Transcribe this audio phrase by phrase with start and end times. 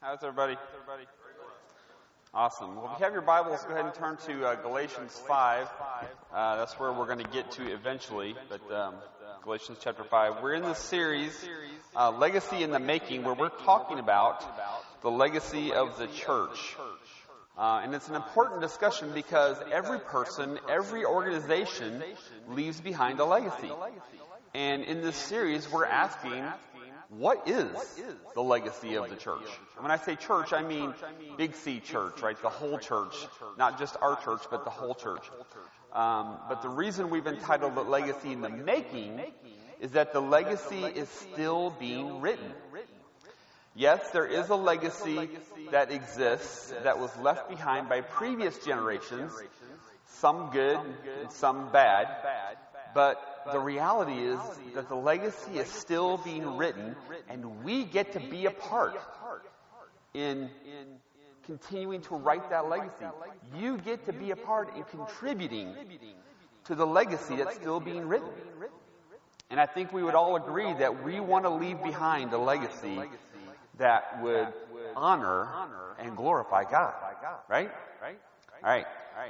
[0.00, 0.56] How's everybody?
[2.32, 2.76] Awesome.
[2.76, 5.66] Well, if you have your Bibles, go ahead and turn to uh, Galatians 5.
[6.32, 8.94] Uh, that's where we're going to get to eventually, but um,
[9.42, 10.42] Galatians chapter 5.
[10.42, 11.32] We're in the series,
[11.96, 14.44] uh, Legacy in the Making, where we're talking about
[15.02, 16.76] the legacy of the church.
[17.58, 22.02] Uh, and it's an important discussion because every person, every organization
[22.48, 23.70] leaves behind a legacy.
[24.54, 26.44] And in this series, we're asking,
[27.10, 27.68] what is
[28.34, 29.46] the legacy of the church?
[29.74, 30.94] And when I say church, I mean
[31.36, 32.40] Big C church, right?
[32.40, 33.14] The whole church.
[33.58, 35.28] Not just our church, but the whole church.
[35.92, 39.20] Um, but the reason we've entitled it Legacy in the Making
[39.80, 42.52] is that the legacy is still being written.
[43.74, 45.28] Yes, there is a legacy
[45.70, 49.32] that exists that was left behind by previous generations,
[50.18, 50.78] some good
[51.20, 52.08] and some bad,
[52.94, 54.38] but the reality is
[54.74, 56.94] that the legacy is still being written,
[57.28, 59.00] and we get to be a part
[60.14, 60.50] in
[61.46, 63.06] continuing to write that legacy.
[63.58, 65.74] You get to be a part in contributing
[66.64, 68.28] to the legacy that's still being written.
[69.50, 73.00] And I think we would all agree that we want to leave behind a legacy
[73.78, 74.48] that would
[74.94, 75.48] honor
[75.98, 76.94] and glorify God.
[77.48, 77.70] Right?
[78.00, 78.18] Right?
[78.62, 78.86] All right.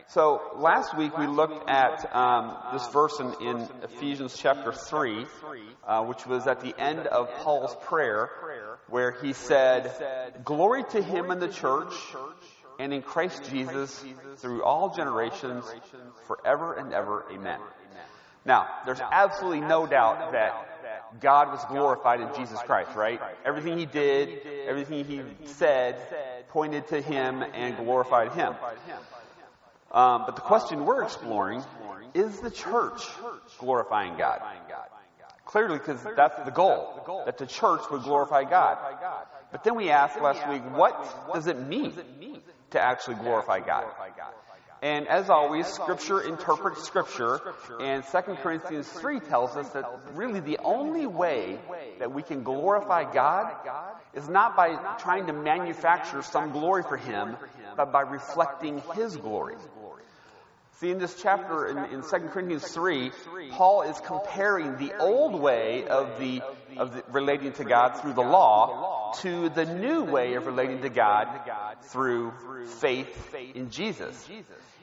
[0.08, 5.26] So last week we looked at um, this verse in, in, Ephesians chapter 3,
[5.84, 8.30] uh, which was at the end of Paul's prayer,
[8.88, 9.92] where he said,
[10.44, 11.92] Glory to him in the church
[12.78, 14.04] and in Christ Jesus
[14.36, 15.64] through all generations,
[16.26, 17.24] forever and ever.
[17.32, 17.58] Amen.
[18.44, 23.20] Now, there's absolutely no doubt that God was glorified in Jesus Christ, right?
[23.44, 25.96] Everything he did, everything he said
[26.48, 28.54] pointed to him and glorified him.
[29.90, 31.62] Um, but the question we're exploring
[32.14, 33.02] is the church
[33.58, 34.40] glorifying God?
[35.44, 38.78] Clearly, because that's the goal, that the church would glorify God.
[39.50, 41.92] But then we asked last week, what does it mean
[42.70, 43.84] to actually glorify God?
[44.82, 47.38] And as always, Scripture interprets Scripture,
[47.80, 49.84] and 2 Corinthians 3 tells us that
[50.14, 51.58] really the only way
[51.98, 53.52] that we can glorify God
[54.14, 57.36] is not by trying to manufacture some glory for Him,
[57.76, 59.56] but by reflecting His glory.
[60.80, 63.10] See, in this chapter, in, in 2 Corinthians 3,
[63.50, 66.40] Paul is comparing the old way of the,
[66.78, 70.88] of the, relating to God through the law to the new way of relating to
[70.88, 71.28] God
[71.82, 72.32] through
[72.80, 74.26] faith in Jesus.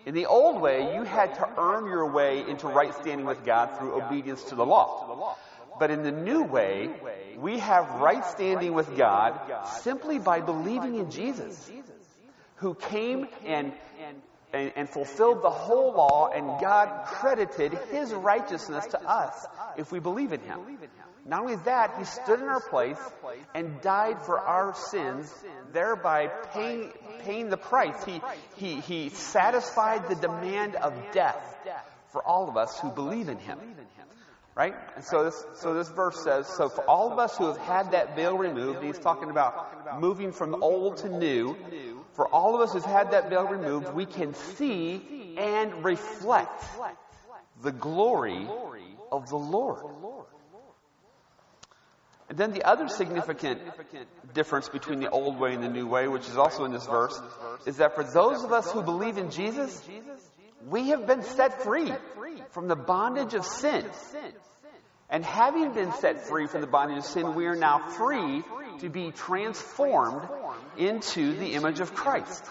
[0.06, 3.78] In the old way, you had to earn your way into right standing with God
[3.80, 5.36] through obedience to the law.
[5.80, 6.92] But in the new way,
[7.38, 9.40] we have right standing with God
[9.81, 11.72] simply by believing in Jesus,
[12.57, 13.72] who came and
[14.53, 19.45] and, and, fulfilled the whole law, and God credited His righteousness to us
[19.78, 20.59] if we believe in Him.
[21.25, 22.97] Not only that, He stood in our place
[23.53, 25.34] and died for our sins,
[25.73, 28.01] thereby paying, paying the price.
[28.06, 28.22] He,
[28.56, 31.57] he, he satisfied the demand of death
[32.12, 33.59] for all of us who believe in Him.
[34.56, 34.74] Right?
[34.95, 37.91] And so this, so this verse says, so for all of us who have had
[37.91, 41.56] that veil removed, he's talking about moving from old to new,
[42.17, 46.66] for all of us who've had that veil removed, we can see and reflect
[47.61, 48.47] the glory
[49.11, 49.85] of the Lord.
[52.27, 53.61] And then the other significant
[54.33, 57.22] difference between the old way and the new way, which is also in this verse,
[57.67, 59.79] is that for those of us who believe in Jesus,
[60.67, 61.94] we have been set free
[62.50, 63.85] from the bondage of sin.
[65.09, 68.44] And having been set free from the bondage of sin, we are now free
[68.79, 70.27] to be transformed
[70.78, 72.44] into the image of Christ.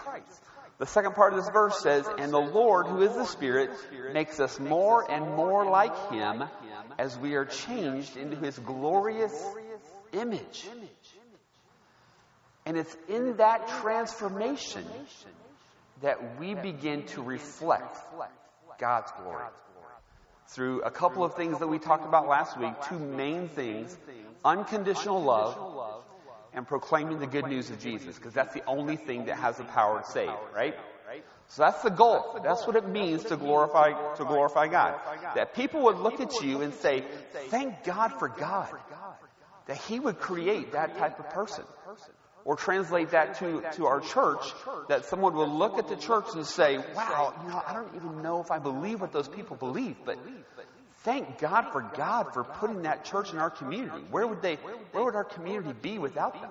[0.79, 3.71] The second part of this verse says, And the Lord, who is the Spirit,
[4.13, 6.43] makes us more and more like Him
[6.99, 9.33] as we are changed into His glorious
[10.13, 10.67] image.
[12.65, 14.85] And it's in that transformation
[16.01, 17.97] that we begin to reflect
[18.77, 19.45] God's glory
[20.49, 23.97] through a couple of things that we talked about last week, two main things
[24.45, 25.66] unconditional love
[26.53, 29.63] and proclaiming the good news of Jesus, because that's the only thing that has the
[29.63, 30.75] power to save, right?
[31.49, 32.39] So that's the goal.
[32.43, 34.99] That's what it means to glorify to glorify God.
[35.35, 37.05] That people would look at you and say,
[37.49, 38.69] "Thank God for God."
[39.67, 41.63] That He would create that type of person.
[42.45, 44.39] Or translate that to, to our church,
[44.87, 48.21] that someone would look at the church and say, wow, you know, I don't even
[48.23, 50.17] know if I believe what those people believe, but
[51.07, 54.03] thank God for God for putting that church in our community.
[54.11, 54.55] Where would they,
[54.91, 56.49] where would our community be without them?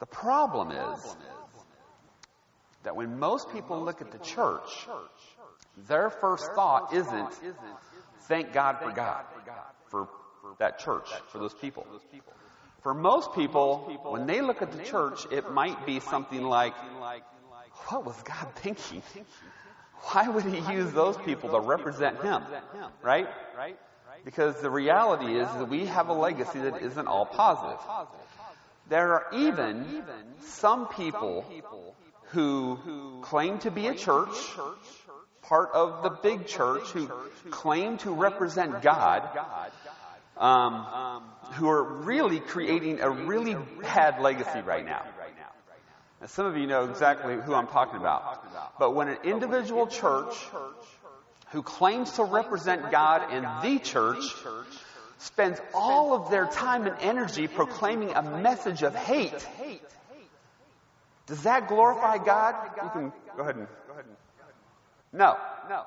[0.00, 1.16] The problem is
[2.84, 4.88] that when most people look at the church,
[5.86, 7.30] their first thought isn't,
[8.22, 9.24] thank God for God
[9.88, 10.08] for
[10.60, 11.86] that church, for those people.
[12.82, 16.74] For most people, when they look at the church, it might be something like,
[17.88, 19.02] what was God thinking?
[20.02, 22.42] Why would he use those people to represent him?
[23.02, 23.28] Right?
[24.24, 27.80] Because the reality is that we have a legacy that isn't all positive.
[28.88, 30.02] There are even
[30.40, 31.44] some people
[32.30, 34.34] who claim to be a church,
[35.42, 37.10] part of the big church, who
[37.50, 39.28] claim to represent God,
[40.36, 41.22] um,
[41.54, 45.04] who are really creating a really bad legacy right now.
[46.22, 48.78] Now, some of you know exactly who I'm talking about.
[48.78, 50.36] But when an individual church
[51.50, 54.22] who claims to represent God in the church
[55.18, 59.34] spends all of their time and energy proclaiming a message of hate,
[61.26, 62.54] does that glorify God?
[62.76, 63.66] You can go ahead and.
[65.12, 65.36] No.
[65.68, 65.82] No.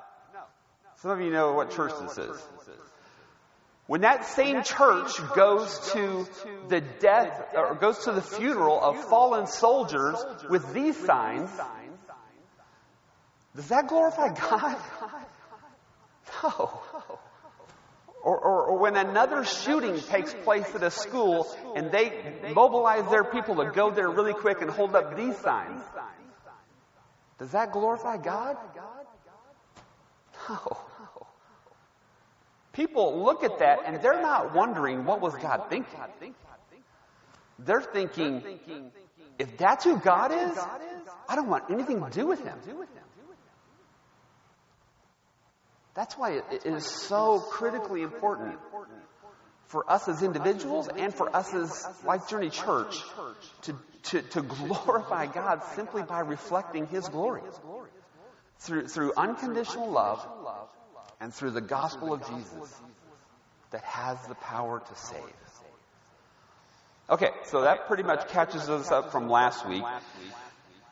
[0.96, 2.42] Some of you know what church this is.
[3.86, 6.26] When that same church goes to
[6.68, 10.16] the death, or goes to the funeral of fallen soldiers
[10.50, 11.50] with these signs,
[13.54, 14.76] does that glorify God?
[16.42, 16.80] No.
[18.22, 21.46] Or, or, or, when another shooting takes place at a school
[21.76, 22.12] and they
[22.52, 25.80] mobilize their people to go there really quick and hold up these signs,
[27.38, 28.56] does that glorify God?
[30.48, 30.76] No.
[32.76, 35.98] People look at that and they're not wondering what was God thinking.
[37.58, 38.42] They're thinking,
[39.38, 40.58] if that's who God is,
[41.26, 42.58] I don't want anything to do with him.
[45.94, 48.58] That's why it is so critically important
[49.68, 52.94] for us as individuals and for us as Life Journey Church
[53.62, 57.40] to, to, to glorify God simply by reflecting His glory
[58.58, 60.26] through, through unconditional love
[61.20, 62.80] and through the gospel of Jesus
[63.70, 65.22] that has the power to save.
[67.08, 69.84] Okay, so that pretty much catches us up from last week.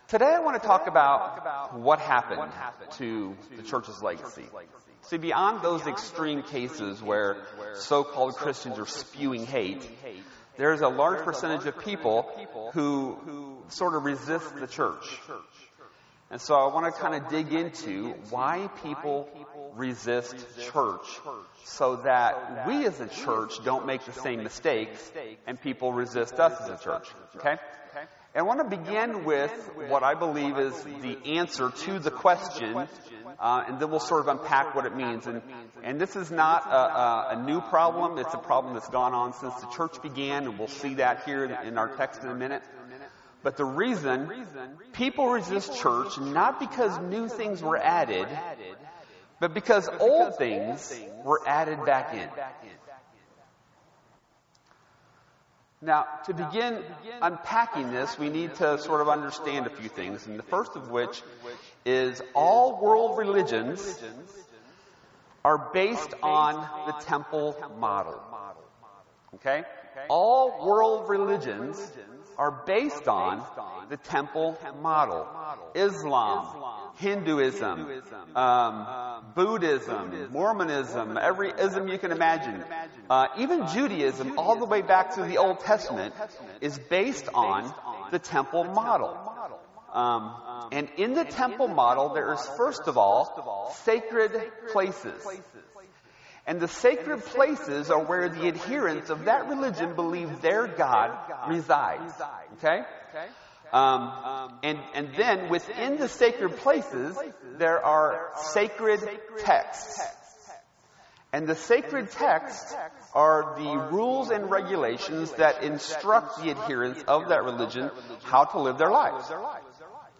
[0.08, 2.52] Today I want to talk about what happened
[2.98, 4.44] to the church's legacy.
[5.02, 7.36] See, beyond those extreme cases where
[7.74, 9.88] so-called Christians are spewing hate,
[10.56, 12.30] there's a large percentage of people
[12.72, 15.04] who sort of resist the church.
[16.30, 19.28] And so I want to kind of dig into why people
[19.74, 20.34] resist
[20.72, 21.06] church
[21.64, 25.12] so that we as a church don't make the same mistakes
[25.46, 27.08] and people resist us as a church.
[27.36, 27.56] Okay?
[28.34, 29.52] And I want to begin with
[29.88, 32.76] what I believe is the answer to the question,
[33.38, 35.28] uh, and then we'll sort of unpack what it means.
[35.28, 35.40] And,
[35.84, 38.18] and this is not a, a, a, new problem.
[38.18, 41.44] It's a problem that's gone on since the church began, and we'll see that here
[41.44, 42.62] in our text in a minute.
[43.44, 44.32] But the reason
[44.94, 48.26] people resist church, not because new things were added,
[49.44, 52.26] but because old things were added back in.
[55.82, 56.82] Now, to begin
[57.20, 60.90] unpacking this, we need to sort of understand a few things, and the first of
[60.90, 61.22] which
[61.84, 64.02] is all world religions
[65.44, 66.54] are based on
[66.86, 68.18] the temple model.
[69.34, 69.64] Okay?
[70.08, 71.76] All world religions
[72.38, 73.44] are based on
[73.88, 75.26] the temple model.
[75.74, 76.64] Islam,
[76.96, 78.02] Hinduism,
[78.36, 78.86] um,
[79.34, 82.64] Buddhism, Mormonism, every ism you can imagine,
[83.10, 86.14] uh, even Judaism, all the way back to the Old Testament,
[86.60, 87.72] is based on
[88.10, 89.16] the temple model.
[89.92, 90.34] Um,
[90.72, 94.32] and in the temple model, there is first of all sacred
[94.72, 95.24] places.
[96.46, 101.16] And the sacred places are where the adherents of that religion believe their God
[101.48, 102.12] resides.
[102.58, 102.82] Okay?
[103.72, 107.18] Um, and, and then within the sacred places,
[107.58, 109.00] there are sacred
[109.38, 110.00] texts.
[111.32, 112.72] And the sacred texts
[113.14, 117.90] are the rules and regulations that instruct the adherents of that religion
[118.22, 119.28] how to live their lives.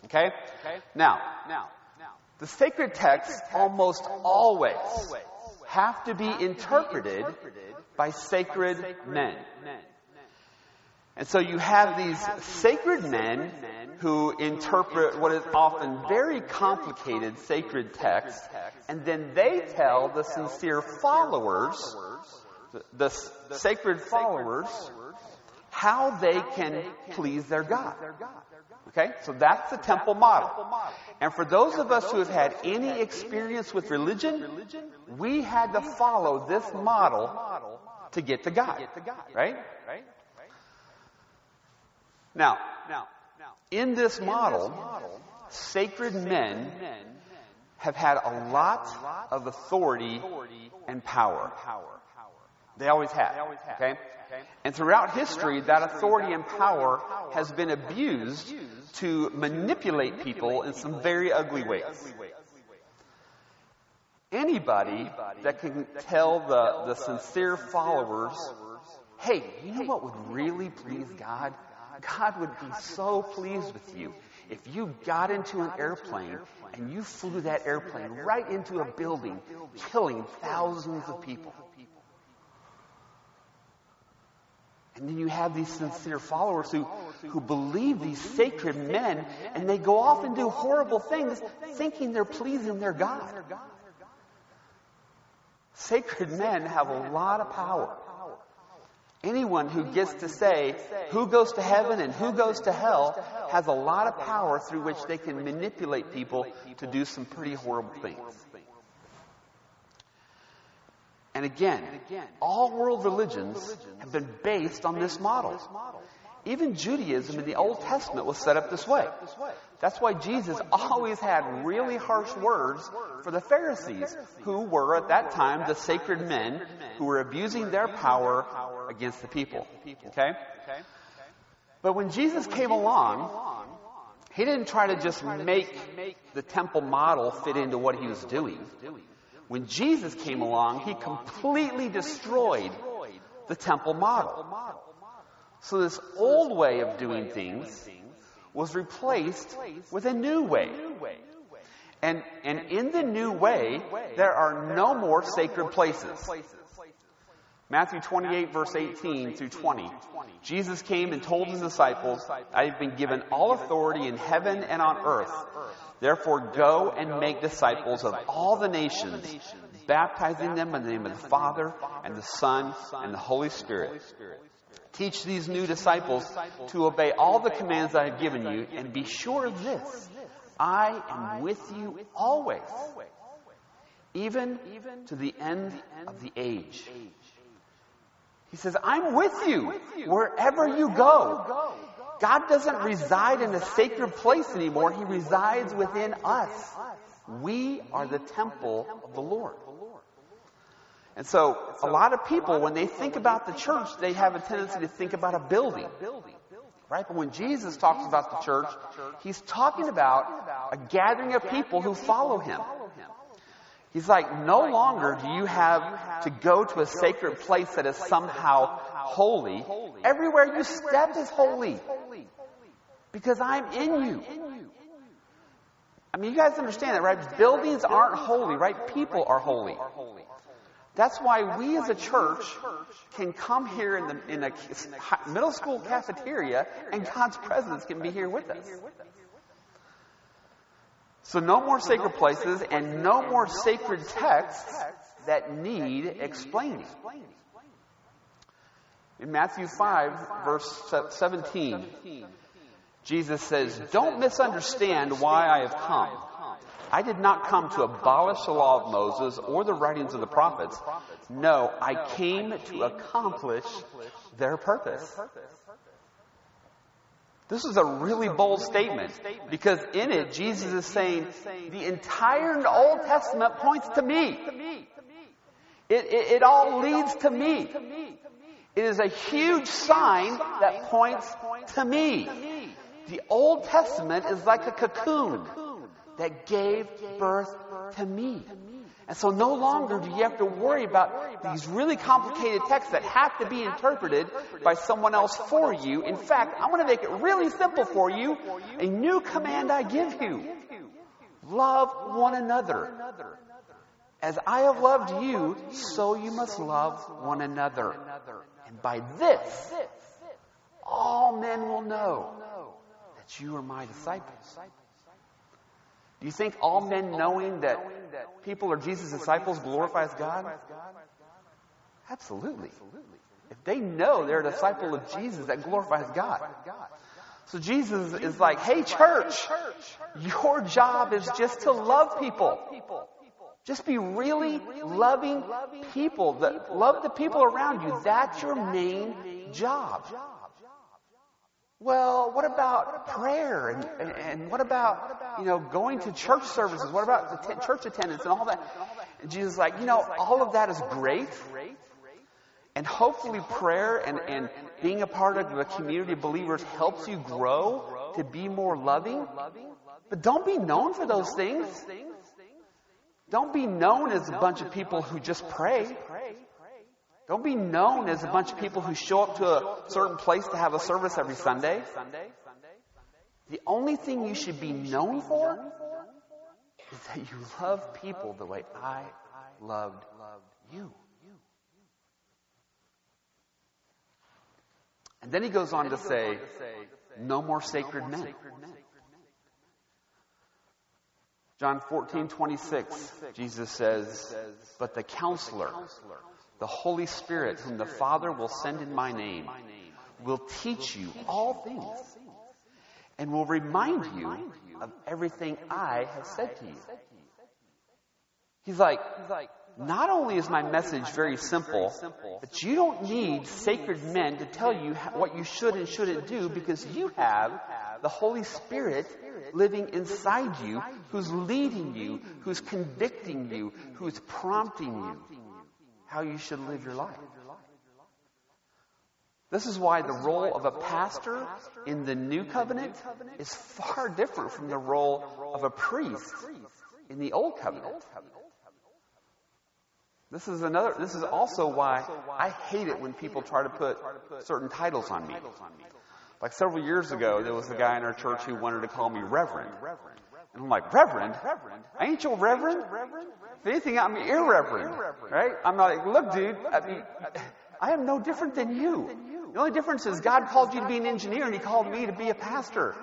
[0.06, 0.32] Okay?
[0.94, 1.68] Now, now,
[2.38, 4.74] the sacred texts almost always
[5.66, 7.26] have to be interpreted
[7.96, 9.36] by sacred men.
[11.16, 13.52] And so you have these sacred men
[13.98, 18.46] who interpret what is often very complicated sacred texts,
[18.88, 21.96] and then they tell the sincere followers,
[22.72, 22.82] the,
[23.48, 24.68] the sacred followers,
[25.70, 27.94] how they can please their God.
[28.96, 29.12] Okay?
[29.22, 30.50] So that's the temple model.
[31.20, 34.44] And for those of us who have had any experience with religion,
[35.18, 37.30] we had to follow this model
[38.12, 38.86] to get to God.
[39.34, 39.56] Right?
[42.34, 42.58] Now,
[43.70, 44.72] in this model,
[45.48, 46.70] sacred men
[47.78, 50.22] have had a lot of authority
[50.86, 51.52] and power.
[52.78, 53.36] They always have.
[53.74, 53.94] Okay?
[54.64, 57.00] And throughout history, that authority and power
[57.32, 58.52] has been abused
[58.94, 61.84] to manipulate people in some very ugly ways.
[64.32, 65.08] Anybody
[65.44, 68.34] that can tell the, the sincere followers,
[69.20, 71.54] hey, you know what would really please God?
[72.18, 74.12] God would be so pleased with you
[74.50, 76.38] if you got into an airplane
[76.72, 79.40] and you flew that airplane right into a building,
[79.92, 81.54] killing thousands of people.
[84.96, 86.84] And then you have these sincere followers who,
[87.28, 91.40] who believe these sacred men and they go off and do horrible things
[91.72, 93.28] thinking they're pleasing their God.
[95.74, 97.96] Sacred men have a lot of power.
[99.24, 100.76] Anyone who gets to say
[101.10, 103.18] who goes to heaven and who goes to hell
[103.50, 106.46] has a lot of power through which they can manipulate people
[106.76, 108.18] to do some pretty horrible things.
[111.34, 111.82] And again,
[112.40, 115.60] all world religions have been based on this model.
[116.46, 119.06] Even Judaism in the Old Testament was set up this way.
[119.80, 122.88] That's why Jesus always had really harsh words
[123.22, 126.62] for the Pharisees, who were at that time the sacred men
[126.98, 128.44] who were abusing their power
[128.88, 129.66] against the people.
[130.08, 130.32] Okay?
[131.82, 133.30] But when Jesus came along,
[134.34, 135.68] he didn't try to just make
[136.34, 138.58] the temple model fit into what he was doing.
[139.48, 142.70] When Jesus came along, he completely destroyed
[143.48, 144.46] the temple model.
[145.60, 147.88] So this old way of doing things
[148.52, 149.56] was replaced
[149.90, 150.70] with a new way.
[152.02, 153.80] And, and in the new way,
[154.16, 156.30] there are no more sacred places.
[157.70, 159.90] Matthew 28 verse 18 through 20.
[160.42, 162.20] Jesus came and told his disciples,
[162.52, 165.32] I have been given all authority in heaven and on earth.
[166.04, 169.26] Therefore go and make disciples of all the nations,
[169.86, 171.72] baptizing them in the name of the Father
[172.04, 174.02] and the Son and the Holy Spirit
[174.92, 176.30] Teach these new disciples
[176.68, 180.10] to obey all the commands I have given you, and be sure of this
[180.60, 182.60] I am with you always,
[184.12, 184.58] even
[185.06, 185.72] to the end
[186.06, 186.84] of the age.
[188.50, 189.72] He says, I'm with you
[190.04, 191.72] wherever you go.
[192.20, 194.92] God doesn't reside in a sacred place anymore.
[194.92, 196.74] He resides within us.
[197.40, 199.54] We are the temple of the Lord.
[201.16, 204.40] And so, a lot of people, when they think about the church, they have a
[204.40, 205.86] tendency to think about a building.
[206.90, 207.04] Right?
[207.06, 208.68] But when Jesus talks about the church,
[209.22, 210.26] he's talking about
[210.72, 212.60] a gathering of people who follow him.
[213.92, 217.96] He's like, no longer do you have to go to a sacred place that is
[217.96, 219.64] somehow holy.
[220.02, 221.78] Everywhere you step is holy.
[223.14, 224.22] Because I'm in you.
[226.12, 227.38] I mean, you guys understand that, right?
[227.38, 228.92] Buildings aren't holy, right?
[228.92, 229.76] People are holy.
[230.96, 232.44] That's why we as a church
[233.16, 234.50] can come here in, the, in a
[235.28, 238.68] middle school cafeteria and God's presence can be here with us.
[241.22, 244.76] So no more sacred places and no more sacred texts
[245.26, 246.86] that need explaining.
[249.20, 251.84] In Matthew 5, verse 17,
[253.04, 256.18] Jesus says, Don't misunderstand why I have come.
[256.90, 260.26] I did not come to abolish the law of Moses or the writings of the
[260.26, 260.80] prophets.
[261.28, 263.64] No, I came to accomplish
[264.38, 265.18] their purpose.
[267.48, 269.12] This is a really bold statement
[269.50, 271.26] because in it, Jesus is saying
[271.70, 274.38] the entire Old Testament points to me.
[275.88, 277.68] It, it, it all leads to me.
[278.74, 281.30] It is a huge sign that points
[281.74, 282.28] to me.
[283.08, 285.44] The Old Testament is like a cocoon
[286.18, 286.86] that gave
[287.18, 287.54] birth
[287.96, 288.42] to me.
[289.06, 293.02] And so no longer do you have to worry about these really complicated texts that
[293.02, 294.26] have to be interpreted
[294.62, 296.02] by someone else for you.
[296.04, 298.38] In fact, I want to make it really simple for you.
[298.78, 300.48] A new command I give you.
[301.46, 302.90] Love one another.
[304.22, 307.94] As I have loved you, so you must love one another.
[308.66, 309.74] And by this,
[310.82, 312.30] all men will know
[313.24, 314.58] that you are my disciples.
[316.20, 317.78] Do you think all men knowing that
[318.44, 320.46] people are Jesus' disciples glorifies God?
[322.10, 322.70] Absolutely.
[323.50, 326.40] If they know they're a disciple of Jesus, that glorifies God.
[327.46, 329.48] So Jesus is like, hey church,
[330.20, 332.58] your job is just to love people.
[333.66, 335.42] Just be really loving
[335.92, 336.34] people.
[336.34, 337.98] That love the people around you.
[338.04, 339.14] That's your main
[339.52, 340.06] job.
[341.84, 346.90] Well, what about prayer and, and, and, what about, you know, going to church services?
[346.90, 348.58] What about the t- church attendance and all that?
[349.20, 351.28] And Jesus is like, you know, all of that is great.
[352.74, 354.48] And hopefully prayer and, and
[354.82, 359.28] being a part of the community of believers helps you grow to be more loving.
[360.08, 361.66] But don't be known for those things.
[363.28, 365.94] Don't be known as a bunch of people who just pray.
[367.26, 370.46] Don't be known as a bunch of people who show up to a certain place
[370.48, 371.82] to have a service every Sunday.
[373.50, 375.58] The only thing you should be known for
[376.92, 379.02] is that you love people the way I
[379.60, 380.04] loved
[380.72, 380.92] you.
[385.22, 386.38] And then he goes on to say,
[387.18, 388.34] no more sacred men.
[391.60, 394.36] John 14, 26, Jesus says,
[394.78, 395.72] But the counselor,
[396.64, 399.50] the Holy Spirit, whom the Father will send in my name,
[400.24, 402.16] will teach you all things
[403.18, 406.76] and will remind you of everything I have said to you.
[408.64, 408.98] He's like,
[409.76, 411.92] not only is my message very simple,
[412.40, 416.48] but you don't need sacred men to tell you what you should and shouldn't do
[416.48, 417.60] because you have
[418.00, 419.06] the Holy Spirit
[419.52, 425.43] living inside you who's leading you, who's convicting you, who's prompting you
[426.14, 427.18] how you should live your life.
[429.50, 431.44] This is why the role of a pastor
[431.86, 432.94] in the new covenant
[433.40, 436.32] is far different from the role of a priest
[437.10, 438.04] in the old covenant.
[440.30, 442.04] This is another, this is also why
[442.38, 443.98] I hate it when people try to put
[444.44, 445.34] certain titles on me.
[446.40, 449.10] Like several years ago, there was a guy in our church who wanted to call
[449.10, 449.70] me Reverend.
[450.54, 451.34] And I'm like, Reverend?
[451.98, 452.84] I ain't your Reverend?
[453.60, 454.94] If anything, I'm irreverent.
[455.30, 455.52] Right?
[455.64, 457.02] I'm not like, look, dude, I mean,
[457.80, 459.10] I am no different than you.
[459.52, 462.06] The only difference is God called you to be an engineer and He called me
[462.06, 462.94] to be a pastor.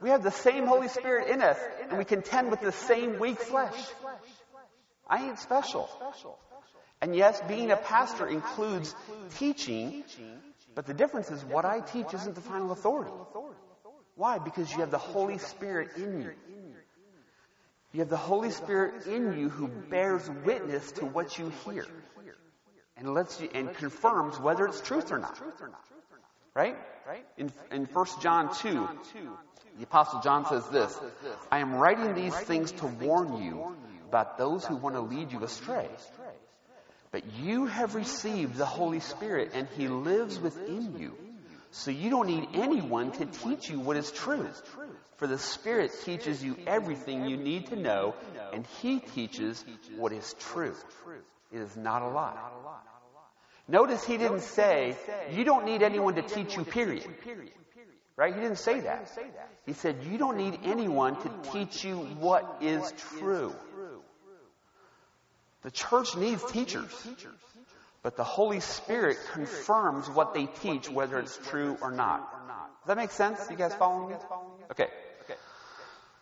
[0.00, 1.58] We have the same Holy Spirit in us
[1.88, 3.74] and we contend with the same weak flesh.
[5.08, 5.88] I ain't special.
[7.00, 8.94] And yes, being a pastor includes
[9.36, 10.04] teaching,
[10.74, 13.12] but the difference is what I teach isn't the final authority.
[14.16, 14.38] Why?
[14.38, 16.32] Because you have the Holy Spirit in you.
[17.92, 21.86] You have the Holy Spirit in you who bears witness to what you hear
[22.96, 25.40] and lets you and confirms whether it's truth or not.
[26.54, 26.76] Right?
[27.06, 27.24] Right.
[27.36, 28.88] In, in 1 John 2,
[29.78, 30.98] the Apostle John says this
[31.50, 33.76] I am writing these things to warn you
[34.08, 35.88] about those who want to lead you astray.
[37.10, 41.14] But you have received the Holy Spirit and He lives within you.
[41.70, 44.46] So you don't need anyone to teach you what is true.
[45.18, 48.14] For the Spirit teaches you everything you need to know
[48.52, 49.64] and He teaches
[49.96, 50.74] what is true.
[51.52, 52.36] It is not a lie.
[53.66, 54.96] Notice He didn't say,
[55.32, 57.04] you don't need anyone to teach you, period.
[58.16, 58.34] Right?
[58.34, 59.10] He didn't say that.
[59.66, 63.54] He said, you don't need anyone to teach you what is true.
[65.62, 66.92] The church needs teachers.
[68.02, 72.30] But the Holy Spirit confirms what they teach, whether it's true or not.
[72.30, 73.40] Does that make sense?
[73.50, 74.16] You guys following me?
[74.70, 74.86] Okay.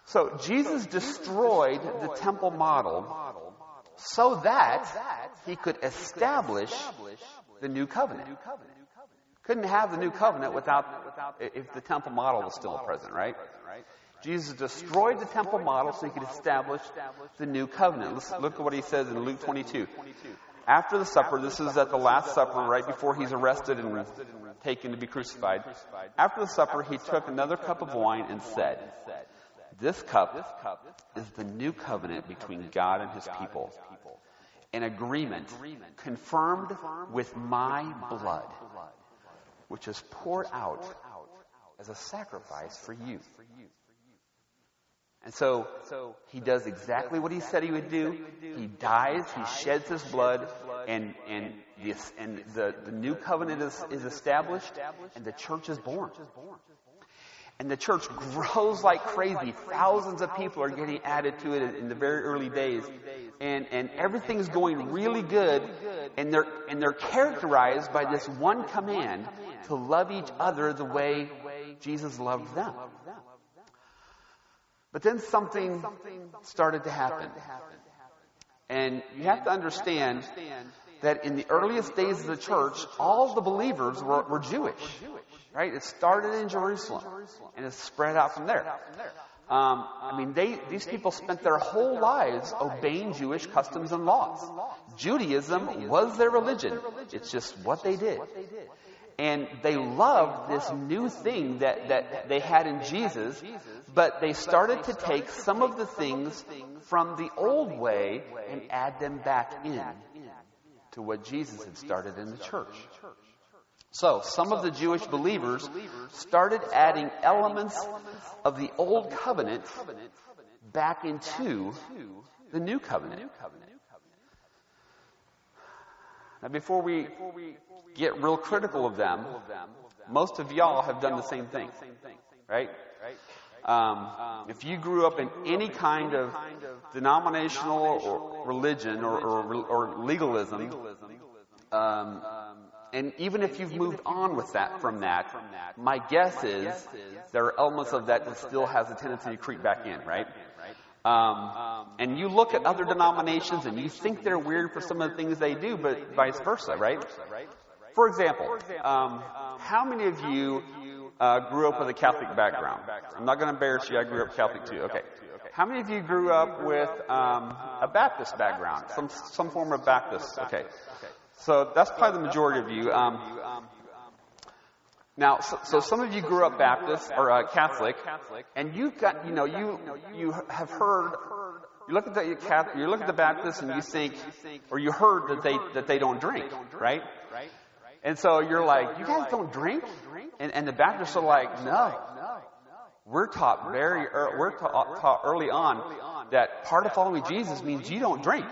[0.07, 3.07] So Jesus destroyed the temple model
[3.97, 4.87] so that
[5.47, 6.73] he could establish
[7.61, 8.29] the new covenant.
[9.45, 10.87] Couldn't have the new covenant without
[11.41, 13.37] if the temple model was still present, right?
[14.23, 16.83] Jesus destroyed the temple model so he could establish
[17.39, 18.15] the new covenant.
[18.15, 19.87] Let's look at what he says in Luke 22.
[20.67, 24.05] After the supper, this is at the Last Supper, right before he's arrested and
[24.65, 25.63] taken to be crucified.
[26.19, 28.81] After the supper, he took another cup of wine and said,
[29.81, 33.73] This cup is the new covenant between God and his people.
[34.73, 35.49] An agreement
[35.97, 36.77] confirmed
[37.13, 38.47] with my blood,
[39.69, 40.85] which is poured out
[41.79, 43.21] as a sacrifice for you.
[45.25, 45.67] And so
[46.29, 48.17] he does exactly what he said he would do.
[48.41, 50.49] He dies, he sheds his blood,
[50.87, 54.73] and, and, this, and the, the new covenant is, is established,
[55.17, 56.11] and the church is born.
[57.59, 59.55] And the church grows like crazy.
[59.71, 62.85] Thousands of people are getting added to it in the very early days.
[63.41, 65.63] And, and everything's going really good.
[66.19, 69.27] And they're, and they're characterized by this one command
[69.69, 71.31] to love each other the way
[71.81, 72.75] Jesus loved them.
[74.93, 75.83] But then something
[76.43, 77.31] started to happen.
[78.69, 80.25] And you have to understand
[81.01, 84.75] that in the earliest days of the church, all the believers were, were Jewish.
[85.57, 85.73] Right?
[85.73, 87.03] It started in Jerusalem
[87.57, 88.67] and it spread out from there.
[89.49, 94.45] Um, I mean, they, these people spent their whole lives obeying Jewish customs and laws.
[94.99, 96.79] Judaism was their religion.
[97.11, 98.21] It's just what they did.
[99.19, 103.43] And they loved this new thing that, that they had in Jesus,
[103.95, 106.45] but they started to take some of the things
[106.83, 109.81] from the old way and add them back in
[110.93, 112.77] to what Jesus had started in the church.
[113.99, 115.67] So, some of the Jewish believers
[116.13, 117.81] started adding elements
[118.45, 119.65] of the old covenant
[120.71, 121.73] back into
[122.53, 123.23] the new covenant.
[126.43, 127.07] Now, before we
[127.95, 129.25] get real critical of them,
[130.11, 131.71] most of y'all have done the same thing,
[132.49, 132.69] right?
[133.65, 134.11] Um,
[134.51, 136.37] if you grew up in any kind of
[136.93, 140.71] denominational or religion or, or, or legalism,
[141.73, 142.21] um,
[142.97, 145.31] and even if you've moved on with that from that,
[145.77, 146.89] my guess is
[147.31, 150.27] there are elements of that that still has a tendency to creep back in, right?
[151.05, 155.11] Um, and you look at other denominations and you think they're weird for some of
[155.11, 156.99] the things they do, but vice versa, right?
[157.95, 159.23] For example, um,
[159.59, 160.63] how many of you
[161.21, 162.83] uh, grew up with a Catholic background?
[163.17, 163.99] I'm not going to embarrass you.
[163.99, 164.81] I grew up Catholic too.
[164.85, 165.03] Okay.
[165.53, 169.85] How many of you grew up with um, a Baptist background, some some form of
[169.87, 170.39] Baptist?
[170.39, 170.65] Okay.
[171.39, 172.93] So that's probably the majority of you.
[172.93, 173.21] Um,
[175.19, 177.97] now, so, so, some of you grew up Baptist or uh, Catholic,
[178.55, 179.79] and you got, you know, you
[180.15, 181.13] you have heard.
[181.89, 182.23] You look at the
[182.77, 184.15] you look at the Baptists and you think,
[184.71, 186.47] or you heard that they that they don't drink,
[186.79, 187.03] right?
[188.03, 189.85] And so you're like, you guys don't drink,
[190.39, 191.99] and, and the Baptists are like, no.
[193.07, 195.81] We're taught very, we're taught early on
[196.33, 198.47] that part of following Jesus means you don't drink,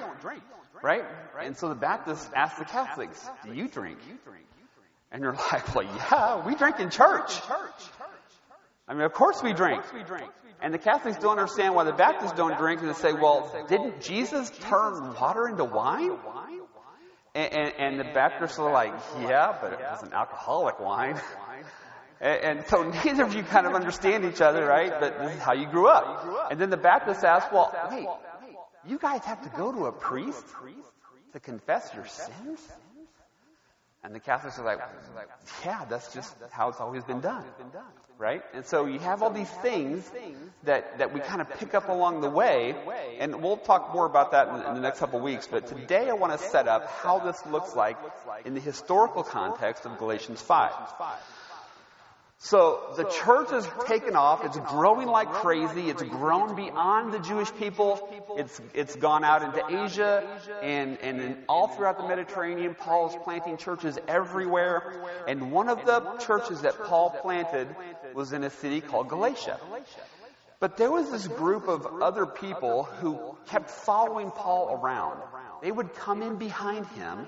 [0.84, 1.02] right?
[1.42, 3.98] And so the Baptists ask the Catholics, do you drink?
[5.10, 7.32] And you're like, well, yeah, we drink in church.
[8.86, 9.82] I mean, of course we drink.
[10.60, 14.02] And the Catholics don't understand why the Baptists don't drink, and they say, well, didn't
[14.02, 16.18] Jesus turn water into wine?
[17.34, 18.92] And, and, and the Baptists are like,
[19.22, 21.18] yeah, but it was an alcoholic wine.
[22.20, 24.92] And, and, so neither of you kind of understand each other, right?
[25.00, 26.50] But this is how you grew up.
[26.50, 28.06] And then the Baptists ask, well, wait,
[28.86, 30.44] you guys have to go to a priest
[31.32, 32.60] to confess your sins?
[34.02, 34.80] And the Catholics are like,
[35.64, 37.42] yeah, that's just how it's always been done.
[38.18, 38.42] Right?
[38.52, 40.08] And so you have all these things
[40.64, 42.76] that, that we kind of pick up along the way,
[43.18, 46.12] and we'll talk more about that in, the next couple of weeks, but today I
[46.12, 47.96] want to set up how this looks like
[48.44, 50.70] in the historical context of Galatians 5.
[52.44, 54.44] So the church has taken off.
[54.44, 55.88] It's growing like crazy.
[55.88, 58.06] It's grown beyond the Jewish people.
[58.36, 60.22] It's, it's gone out into Asia
[60.60, 62.74] and, and in, all throughout the Mediterranean.
[62.74, 64.92] Paul is planting churches everywhere.
[65.26, 67.66] And one of the churches that Paul planted
[68.12, 69.58] was in a city called Galatia.
[70.60, 75.18] But there was this group of other people who kept following Paul around.
[75.62, 77.26] They would come in behind him,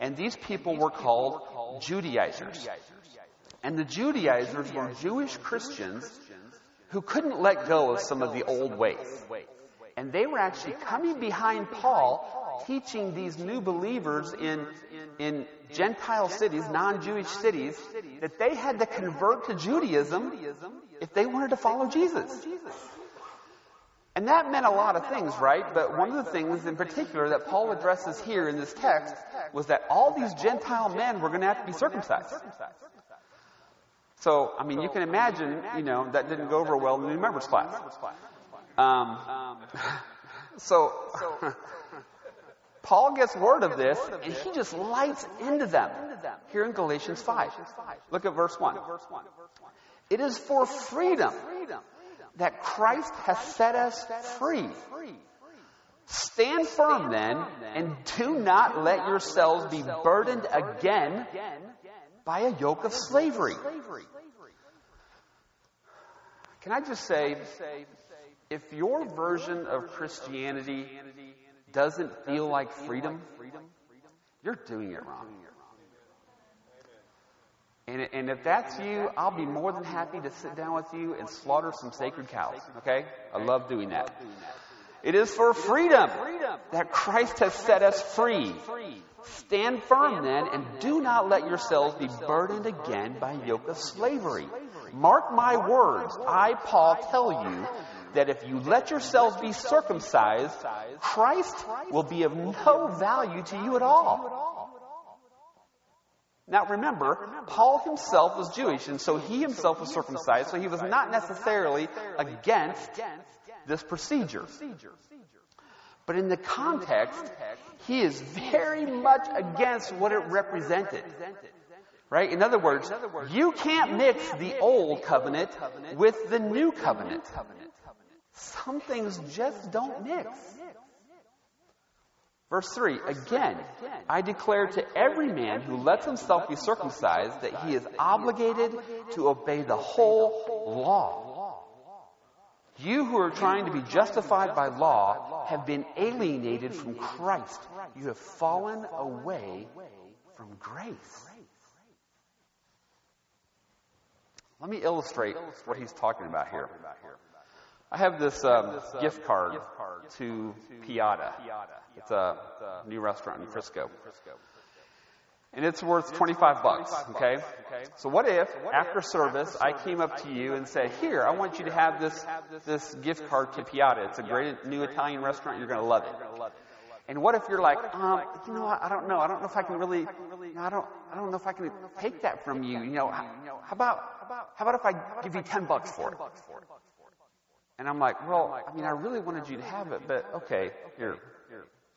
[0.00, 2.68] and these people were called Judaizers.
[3.62, 6.08] And the Judaizers were Jewish Christians
[6.88, 9.24] who couldn't let go of some of the old ways.
[9.96, 14.66] And they were actually coming behind Paul, teaching these new believers in,
[15.18, 17.78] in Gentile cities, non-Jewish cities,
[18.20, 20.32] that they had to convert to Judaism
[21.00, 22.30] if they wanted to follow Jesus.
[24.16, 25.64] And that meant a lot of things, right?
[25.72, 29.14] But one of the things in particular that Paul addresses here in this text
[29.52, 32.34] was that all these Gentile men were going to have to be circumcised.
[34.20, 37.08] So, I mean, you can imagine, you know, that didn't go over well in the
[37.08, 37.74] new members class.
[38.76, 39.18] Um,
[40.58, 40.92] so,
[42.82, 45.90] Paul gets word of this, and he just lights into them
[46.52, 47.50] here in Galatians 5.
[48.10, 48.76] Look at verse 1.
[50.10, 51.32] It is for freedom
[52.36, 54.06] that Christ has set us
[54.38, 54.68] free.
[56.06, 57.42] Stand firm then,
[57.74, 61.26] and do not let yourselves be burdened again
[62.24, 63.54] by a yoke of slavery.
[66.62, 67.36] Can I just say,
[68.50, 70.86] if your version of Christianity
[71.72, 73.22] doesn't feel like freedom,
[74.44, 75.26] you're doing it wrong.
[77.86, 81.14] And, and if that's you, I'll be more than happy to sit down with you
[81.14, 82.60] and slaughter some sacred cows.
[82.78, 83.04] Okay?
[83.34, 84.14] I love doing that.
[85.02, 86.10] It is for freedom
[86.72, 88.54] that Christ has set us free.
[89.24, 94.46] Stand firm then and do not let yourselves be burdened again by yoke of slavery.
[94.92, 96.16] Mark my words.
[96.26, 97.66] I, Paul, tell you
[98.14, 100.54] that if you let yourselves be circumcised,
[101.00, 101.56] Christ
[101.90, 104.50] will be of no value to you at all.
[106.48, 110.82] Now remember, Paul himself was Jewish, and so he himself was circumcised, so he was
[110.82, 112.90] not necessarily against
[113.70, 114.44] this procedure.
[116.04, 117.32] But in the context,
[117.86, 121.04] he is very much against what it represented.
[122.10, 122.32] Right?
[122.32, 122.90] In other words,
[123.30, 125.50] you can't mix the old covenant
[125.94, 127.22] with the new covenant.
[128.32, 130.28] Some things just don't mix.
[132.50, 133.56] Verse 3 Again,
[134.08, 138.72] I declare to every man who lets himself be circumcised that he is obligated
[139.12, 141.29] to obey the whole law.
[142.82, 147.60] You who are trying to be justified by law have been alienated from Christ.
[147.96, 149.66] You have fallen away
[150.36, 151.26] from grace.
[154.60, 156.68] Let me illustrate what he's talking about here.
[157.92, 159.58] I have this um, gift card
[160.18, 160.54] to
[160.86, 161.32] Piada.
[161.96, 162.36] It's a
[162.86, 163.90] new restaurant in Frisco.
[165.52, 167.38] And it's worth 25 bucks, okay?
[167.96, 171.58] So what if, after service, I came up to you and said, here, I want
[171.58, 172.24] you to have this,
[172.64, 174.08] this gift card to Piada.
[174.08, 175.58] It's a great new Italian restaurant.
[175.58, 176.52] You're going to love it.
[177.08, 179.18] And what if you're like, um, you know, I don't know.
[179.18, 180.06] I don't know if I can really,
[180.56, 182.78] I don't, I don't know if I can take that from you.
[182.78, 183.26] You know, how
[183.72, 184.00] about,
[184.54, 184.92] how about if I
[185.24, 186.18] give you 10 bucks for it?
[187.80, 190.70] And I'm like, well, I mean, I really wanted you to have it, but okay,
[190.96, 191.16] here,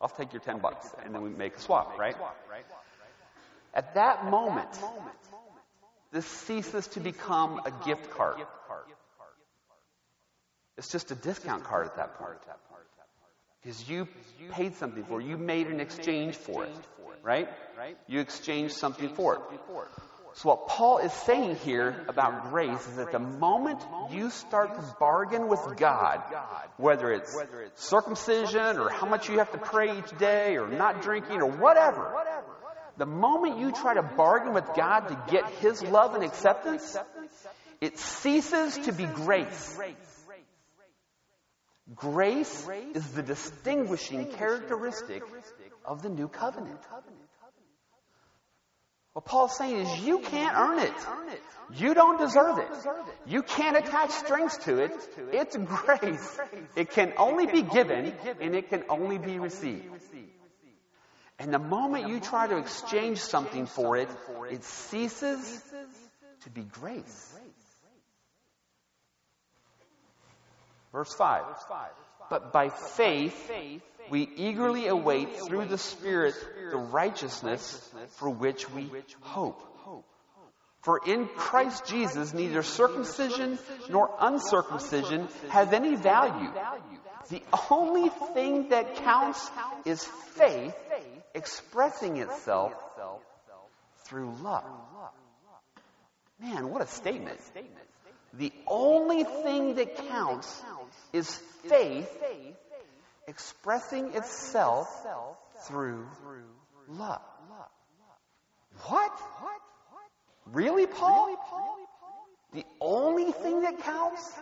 [0.01, 0.87] I'll take your 10 bucks.
[1.05, 2.15] And then we make a swap, right?
[3.73, 4.69] At that moment,
[6.11, 8.37] this ceases to become a gift card.
[10.77, 12.37] It's just a discount card at that point.
[13.61, 14.07] Because you
[14.51, 15.25] paid something for it.
[15.25, 16.71] You made an exchange for it.
[17.23, 17.47] Right?
[18.07, 19.41] You exchanged something for it.
[20.35, 24.95] So what Paul is saying here about grace is that the moment you start to
[24.99, 26.23] bargain with God,
[26.77, 27.37] whether it's
[27.75, 32.15] circumcision or how much you have to pray each day or not drinking or whatever,
[32.97, 36.97] the moment you try to bargain with God to get His love and acceptance,
[37.81, 39.79] it ceases to be grace.
[41.95, 45.23] Grace is the distinguishing characteristic
[45.85, 46.79] of the new covenant.
[49.13, 50.93] What Paul's saying is you can't earn it.
[51.75, 52.67] You don't deserve it.
[53.27, 54.91] You can't attach strings to it.
[55.31, 56.39] It's grace.
[56.75, 59.85] It can only be given and it can only be received.
[61.39, 64.09] And the moment you try to exchange something for it,
[64.51, 65.63] it ceases
[66.41, 67.33] to be grace.
[70.91, 71.43] Verse 5.
[72.29, 73.51] But by faith,
[74.09, 76.35] we eagerly await through the Spirit
[76.71, 78.89] the righteousness for which we
[79.21, 79.61] hope.
[80.81, 83.57] For in Christ Jesus, neither circumcision
[83.89, 86.51] nor uncircumcision has any value.
[87.29, 87.41] The
[87.71, 89.49] only thing that counts
[89.85, 90.03] is
[90.35, 90.75] faith
[91.33, 92.73] expressing itself
[94.05, 94.63] through love.
[96.39, 97.39] Man, what a statement.
[98.33, 100.61] The only thing that counts
[101.13, 101.29] is
[101.67, 102.09] faith
[103.27, 104.87] expressing itself
[105.67, 106.07] through
[106.87, 107.21] love.
[108.85, 109.11] What?
[110.51, 111.37] Really, Paul?
[112.53, 114.33] The only thing that counts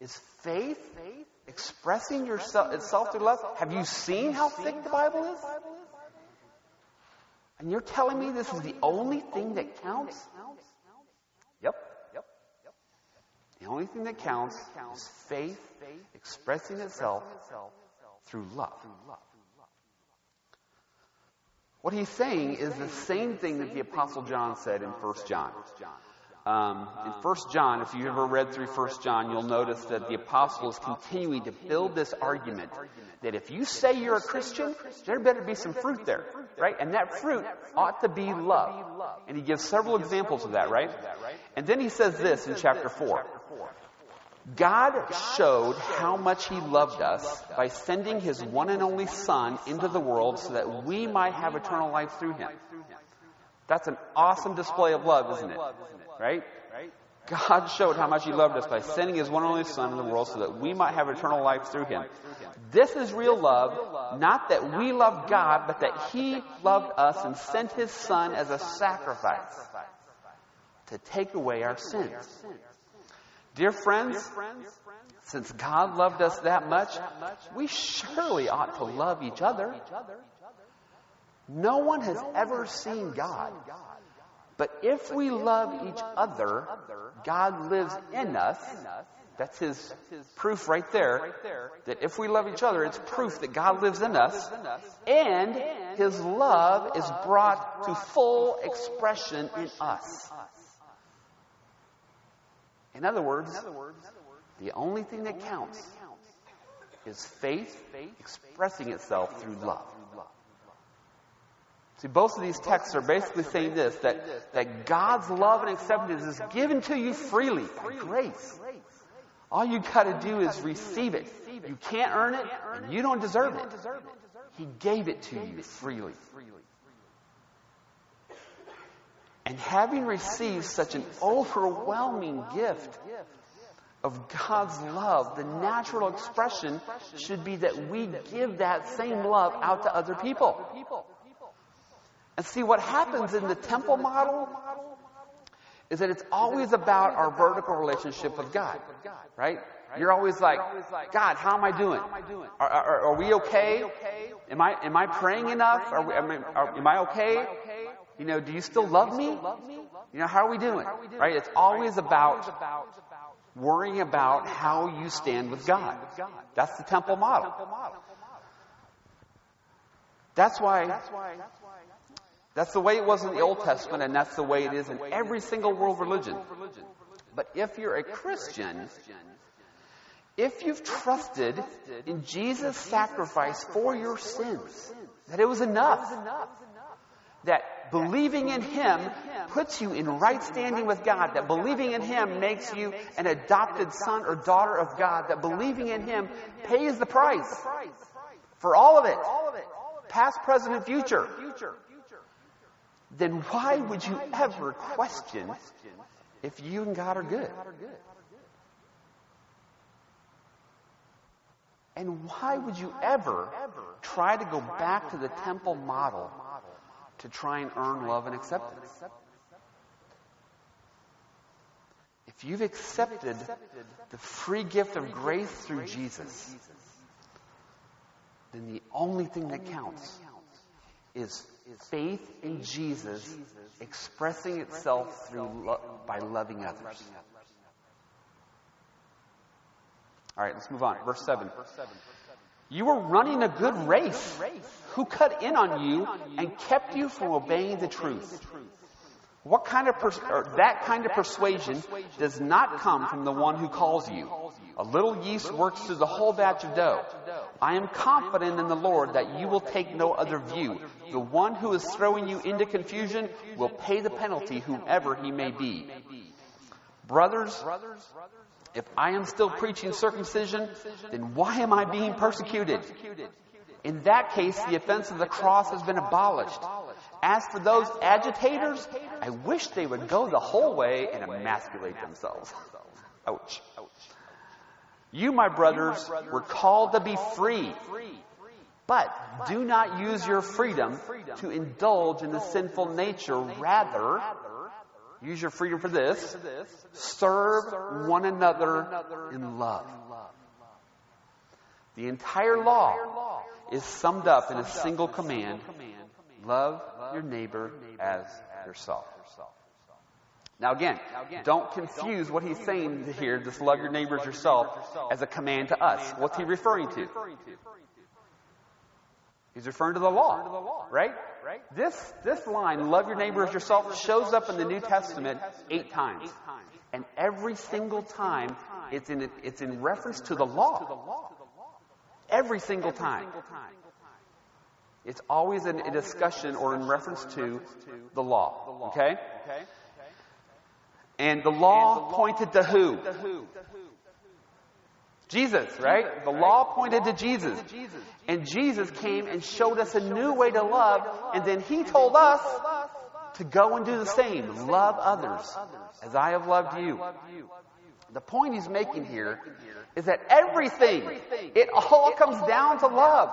[0.00, 0.78] is faith
[1.46, 3.40] expressing yourself itself through love.
[3.56, 5.40] Have you seen how thick the Bible is?
[7.58, 10.16] And you're telling me this is the only thing that counts?
[11.62, 11.74] Yep.
[13.60, 14.56] The only thing that counts
[14.94, 15.60] is faith
[16.14, 17.22] expressing itself
[18.26, 18.72] through love.
[21.80, 25.52] What he's saying is the same thing that the Apostle John said in 1 John.
[26.46, 30.14] Um, in 1 John, if you've ever read through 1 John, you'll notice that the
[30.14, 32.70] apostle is continuing to build this argument
[33.22, 34.74] that if you say you're a Christian,
[35.06, 36.24] there better be some fruit there,
[36.58, 36.76] right?
[36.78, 38.84] And that fruit ought to be love.
[39.26, 40.90] And he gives several examples of that, right?
[41.56, 43.24] And then he says this in chapter 4.
[44.56, 44.92] God
[45.38, 50.00] showed how much He loved us by sending His one and only Son into the
[50.00, 52.50] world so that we might have eternal life through Him.
[53.66, 55.58] That's an awesome display of love, isn't it?
[56.20, 56.42] Right?
[57.26, 59.96] God showed how much He loved us by sending His one and only Son in
[59.96, 62.04] the world so that we might have eternal life through Him.
[62.70, 67.36] This is real love, not that we love God, but that He loved us and
[67.36, 69.58] sent His Son as a sacrifice
[70.88, 72.28] to take away our sins.
[73.54, 74.30] Dear friends,
[75.22, 76.90] since God loved us that much,
[77.56, 79.74] we surely ought to love each other.
[81.48, 83.52] No one has ever seen God.
[84.56, 86.68] But if we love each other,
[87.24, 88.58] God lives in us.
[89.36, 89.94] That's his
[90.36, 91.32] proof right there.
[91.86, 94.48] That if we love each other, it's proof that God lives in us.
[95.06, 95.56] And
[95.96, 100.30] his love is brought to full expression in us.
[102.94, 103.50] In other words,
[104.60, 105.82] the only thing that counts
[107.06, 107.76] is faith
[108.20, 109.82] expressing itself through love.
[111.98, 116.22] See, both of these texts are basically saying this that, that God's love and acceptance
[116.24, 118.58] is given to you freely by grace.
[119.50, 121.26] All you got to do is receive it.
[121.68, 123.66] You can't earn it, and you don't deserve it.
[124.58, 126.12] He gave it to you freely.
[129.46, 132.98] And having received such an overwhelming gift
[134.02, 136.80] of God's love, the natural expression
[137.16, 140.60] should be that we give that same love out to other people.
[142.36, 144.48] And see what happens in the temple model
[145.90, 148.78] is that it's always about our vertical relationship with God,
[149.36, 149.60] right?
[149.98, 150.58] You're always like,
[151.12, 152.00] God, how am I doing?
[152.58, 153.84] Are, are, are we okay?
[154.50, 155.92] Am I am I praying enough?
[155.92, 157.46] Are we, am, I, are, am I okay?
[158.18, 159.26] You know, do you still love me?
[159.26, 160.86] You know, how are we doing?
[161.16, 161.36] Right?
[161.36, 162.44] It's always about
[163.54, 165.96] worrying about how you stand with God.
[166.54, 167.54] That's the temple model.
[170.34, 170.86] That's why
[172.54, 174.88] that's the way it was in the Old Testament, and that's the way it is
[174.88, 176.36] in every single world religion.
[177.34, 178.88] But if you're a Christian,
[180.36, 181.62] if you've trusted
[182.06, 184.92] in Jesus' sacrifice for your sins,
[185.28, 186.12] that it was enough,
[187.44, 189.00] that believing in Him
[189.48, 193.92] puts you in right standing with God, that believing in Him makes you an adopted
[193.92, 196.28] son or daughter of God, that believing in Him
[196.64, 197.62] pays the price
[198.58, 199.18] for all of it,
[200.08, 201.28] past, present, and future,
[203.16, 205.50] then why would you ever question
[206.42, 207.50] if you and God are good?
[211.96, 213.48] And why would you ever
[214.02, 216.30] try to go back to the temple model
[217.18, 218.90] to try and earn love and acceptance?
[222.26, 223.36] If you've accepted
[224.10, 226.54] the free gift of grace through Jesus,
[228.52, 230.18] then the only thing that counts
[231.14, 231.46] is
[231.90, 233.36] faith in Jesus
[233.80, 237.02] expressing itself through lo- by loving others.
[240.36, 240.96] All right, let's move on.
[241.04, 241.48] Verse 7.
[242.70, 244.38] You were running a good race.
[244.94, 248.40] Who cut in on you and kept you from obeying the truth?
[249.44, 250.18] What kind of pers-
[250.56, 251.82] that kind of persuasion
[252.18, 254.28] does not come from the one who calls you?
[254.76, 257.04] A little yeast works through the whole batch of dough.
[257.60, 260.80] I am confident in the Lord that you will take no other view.
[261.10, 265.50] The one who is throwing you into confusion will pay the penalty, whomever he may
[265.50, 265.86] be.
[267.06, 267.62] Brothers,
[268.74, 270.68] if I am still preaching circumcision,
[271.10, 272.80] then why am I being persecuted?
[273.84, 276.60] In that case, the offense of the cross has been abolished.
[277.22, 278.88] As for those agitators,
[279.20, 282.52] I wish they would go the whole way and emasculate themselves.
[283.26, 283.60] Ouch.
[285.14, 287.72] You, my brothers, were called to be free.
[288.88, 290.98] But do not use your freedom
[291.38, 293.38] to indulge in the sinful nature.
[293.38, 294.20] Rather,
[295.22, 296.36] use your freedom for this.
[296.94, 299.86] Serve one another in love.
[301.94, 305.60] The entire law is summed up in a single command.
[306.44, 308.26] Love your neighbor as
[308.66, 309.06] yourself.
[310.60, 310.98] Now again,
[311.44, 314.68] don't confuse what he's saying here, just love your neighbors as yourself,
[315.10, 316.00] as a command to us.
[316.18, 317.08] What's he referring to?
[319.54, 321.12] He's referring to the law, right?
[321.76, 325.40] This, this line, love your neighbor as yourself, shows up in the New Testament
[325.70, 326.30] eight times.
[326.92, 328.56] And every single time,
[328.92, 331.30] it's in, it's in reference to the law.
[332.30, 333.26] Every single time.
[335.04, 337.60] It's always in a discussion or in reference to
[338.14, 338.92] the law.
[338.92, 339.16] Okay?
[341.18, 342.98] And the law pointed to who?
[345.28, 346.24] Jesus, right?
[346.24, 347.58] The law pointed to Jesus.
[348.28, 352.14] And Jesus came and showed us a new way to love, and then he told
[352.16, 352.40] us
[353.34, 354.68] to go and do the same.
[354.68, 355.56] Love others
[356.02, 357.00] as I have loved you.
[358.12, 359.40] The point he's making here
[359.96, 361.20] is that everything,
[361.54, 363.30] it all comes down to love.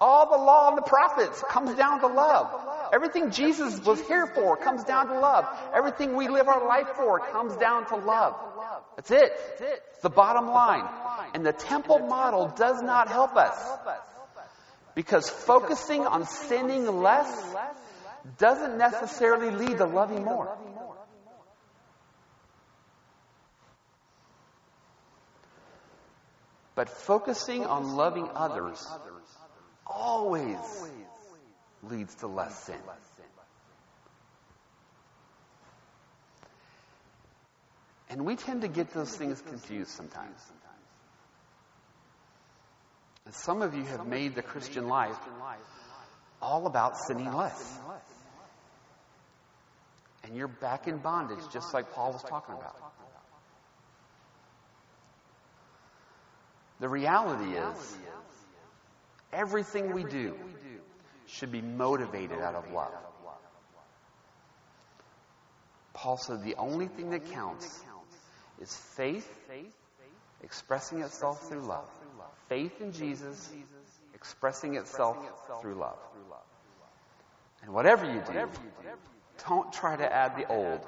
[0.00, 2.50] All the law and the prophets comes down to love.
[2.92, 5.46] Everything Jesus was here for comes down to love.
[5.74, 8.34] Everything we live our life for comes down to love.
[8.96, 9.32] That's it.
[9.60, 10.88] It's the bottom line.
[11.34, 13.56] And the temple model does not help us.
[14.94, 17.54] Because focusing on sinning less
[18.38, 20.56] doesn't necessarily lead to loving more.
[26.74, 28.86] But focusing on loving others
[29.86, 30.58] always
[31.90, 32.76] leads to less sin.
[38.08, 40.38] And we tend to get those things confused sometimes.
[43.24, 45.18] And some of you have made the Christian life
[46.40, 47.78] all about sinning less.
[50.24, 52.76] And you're back in bondage, just like Paul was talking about.
[56.78, 57.96] The reality is,
[59.36, 60.34] Everything we do
[61.26, 62.92] should be motivated out of love.
[65.94, 67.80] Paul said the only thing that counts
[68.60, 69.28] is faith
[70.42, 71.88] expressing itself through love.
[72.48, 73.50] Faith in Jesus
[74.14, 75.16] expressing itself
[75.60, 75.98] through love.
[77.62, 78.48] And whatever you do,
[79.48, 80.80] don't try to add the old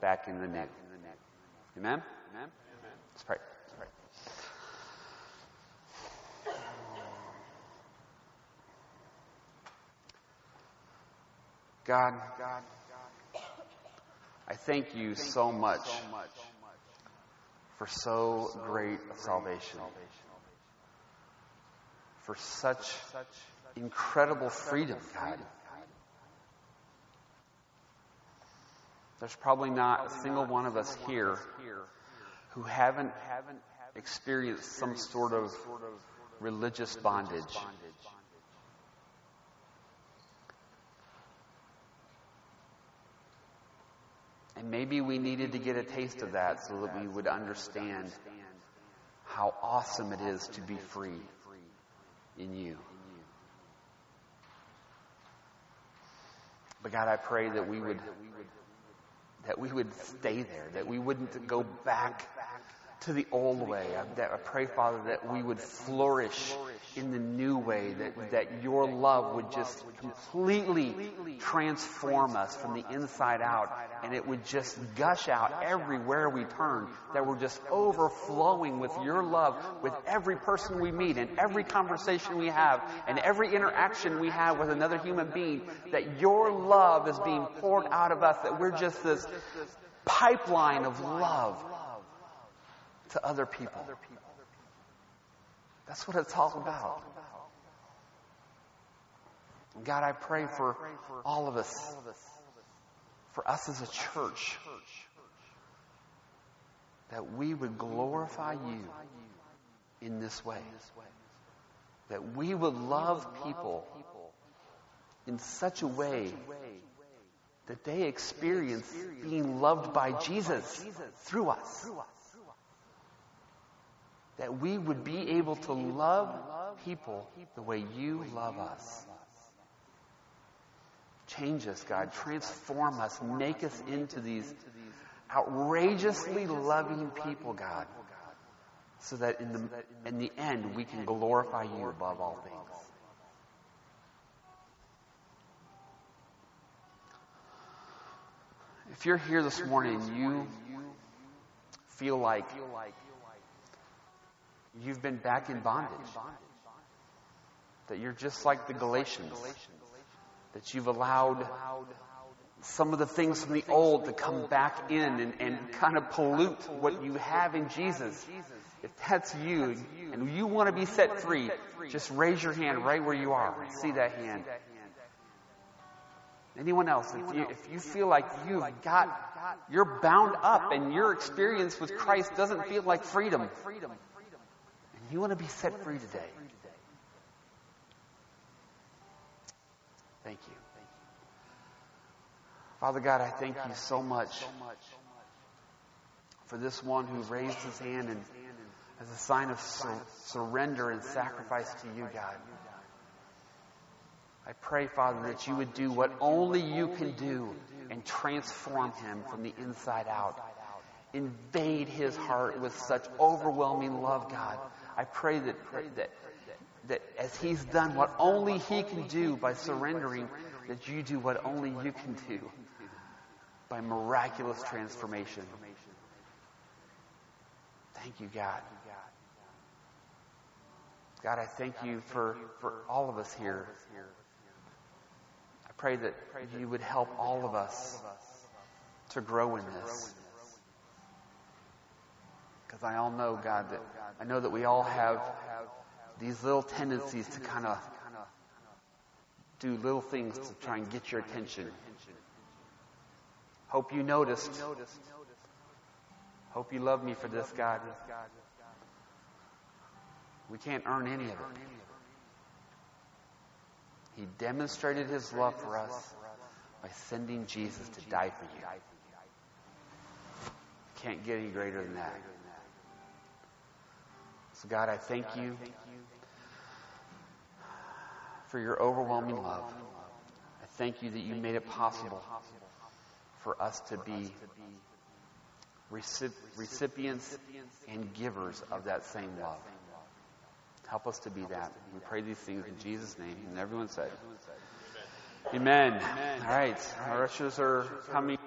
[0.00, 0.68] back in the new.
[1.76, 2.02] Amen?
[3.14, 3.36] Let's pray.
[11.84, 12.14] God,
[14.48, 15.86] I thank you so much
[17.78, 19.80] for so great salvation,
[22.22, 22.90] for such
[23.76, 25.38] incredible freedom, God.
[29.20, 31.38] There's probably not a single one of us here
[32.50, 33.12] who haven't
[33.94, 35.54] experienced some sort of
[36.40, 37.58] religious bondage.
[44.56, 48.12] And maybe we needed to get a taste of that so that we would understand
[49.24, 51.20] how awesome it is to be free
[52.38, 52.76] in you.
[56.82, 57.98] But God, I pray that we would
[59.46, 62.28] that we would stay there, that we wouldn't go back
[63.04, 63.86] to the old way.
[63.96, 66.54] I, that I pray, Father, that we would flourish
[66.96, 70.94] in the new way, that, that your love would just completely
[71.40, 76.86] transform us from the inside out, and it would just gush out everywhere we turn,
[77.12, 82.38] that we're just overflowing with your love with every person we meet and every conversation
[82.38, 87.18] we have and every interaction we have with another human being, that your love is
[87.20, 89.26] being poured out of us, that we're just this
[90.04, 91.62] pipeline of love
[93.10, 93.86] to other people.
[95.86, 97.02] That's what it's all about.
[99.84, 100.76] God, I pray for
[101.24, 101.96] all of us,
[103.32, 104.56] for us as a church,
[107.10, 108.84] that we would glorify you
[110.00, 110.60] in this way.
[112.08, 113.86] That we would love people
[115.26, 116.32] in such a way
[117.66, 118.92] that they experience
[119.22, 120.84] being loved by Jesus
[121.24, 121.90] through us
[124.38, 126.28] that we would be able to love
[126.84, 129.06] people the way you love us.
[131.26, 132.12] Change us, God.
[132.12, 133.20] Transform us.
[133.22, 134.52] Make us into these
[135.34, 137.86] outrageously loving people, God.
[139.00, 139.60] So that in the,
[140.06, 142.54] in the end, we can glorify you above all things.
[148.92, 150.46] If you're here this morning, you
[151.88, 152.48] feel like
[154.82, 155.90] you've been back in bondage.
[157.88, 159.32] That you're just like the Galatians.
[160.54, 161.46] That you've allowed
[162.62, 166.10] some of the things from the old to come back in and, and kind of
[166.10, 168.26] pollute what you have in Jesus.
[168.82, 169.76] If that's you
[170.12, 171.50] and you want to be set free,
[171.90, 173.54] just raise your hand right where you are.
[173.80, 174.44] See that hand.
[176.58, 179.08] Anyone else, if you, if you feel like you've got,
[179.70, 183.50] you're bound up and your experience with Christ doesn't feel like freedom,
[185.10, 186.30] you want to be set free today.
[190.24, 190.54] Thank you.
[192.80, 194.44] Father God, I thank you so much
[196.46, 198.22] for this one who raised his hand and
[199.00, 202.34] as a sign of sur- surrender and sacrifice to you, God.
[204.46, 207.54] I pray, Father, that you would do what only you can do
[207.90, 210.38] and transform him from the inside out.
[211.14, 214.58] Invade his heart with such overwhelming love, God.
[214.96, 216.10] I pray that, pray that,
[216.88, 220.28] that as he's done what only he can do by surrendering,
[220.68, 222.40] that you do what only you can do
[223.68, 225.42] by miraculous transformation.
[227.94, 228.60] Thank you, God.
[231.22, 233.66] God, I thank you for, for all of us here.
[235.66, 236.14] I pray that
[236.60, 237.98] you would help all of us
[239.10, 240.14] to grow in this.
[242.74, 243.80] Because I all know, God, that
[244.20, 245.20] I know that we all have
[246.18, 247.78] these little tendencies to kind of
[249.60, 251.70] do little things to try and get your attention.
[253.68, 254.50] Hope you noticed.
[256.50, 257.80] Hope you love me for this, God.
[260.50, 261.36] We can't earn any of it.
[264.16, 266.14] He demonstrated his love for us
[266.82, 268.66] by sending Jesus to die for you.
[271.02, 272.20] Can't get any greater than that.
[274.64, 275.56] So, God, I thank you.
[278.48, 279.64] for your overwhelming love.
[280.62, 282.22] I thank you that you made it possible
[283.42, 284.30] for us to be
[286.56, 287.36] recipients
[287.88, 289.58] and givers of that same love.
[290.86, 291.72] Help us to be that.
[291.92, 293.36] We pray these things in Jesus' name.
[293.50, 294.10] And everyone said,
[295.52, 295.92] Amen.
[296.42, 296.94] All right.
[297.08, 298.38] Our ushers are coming.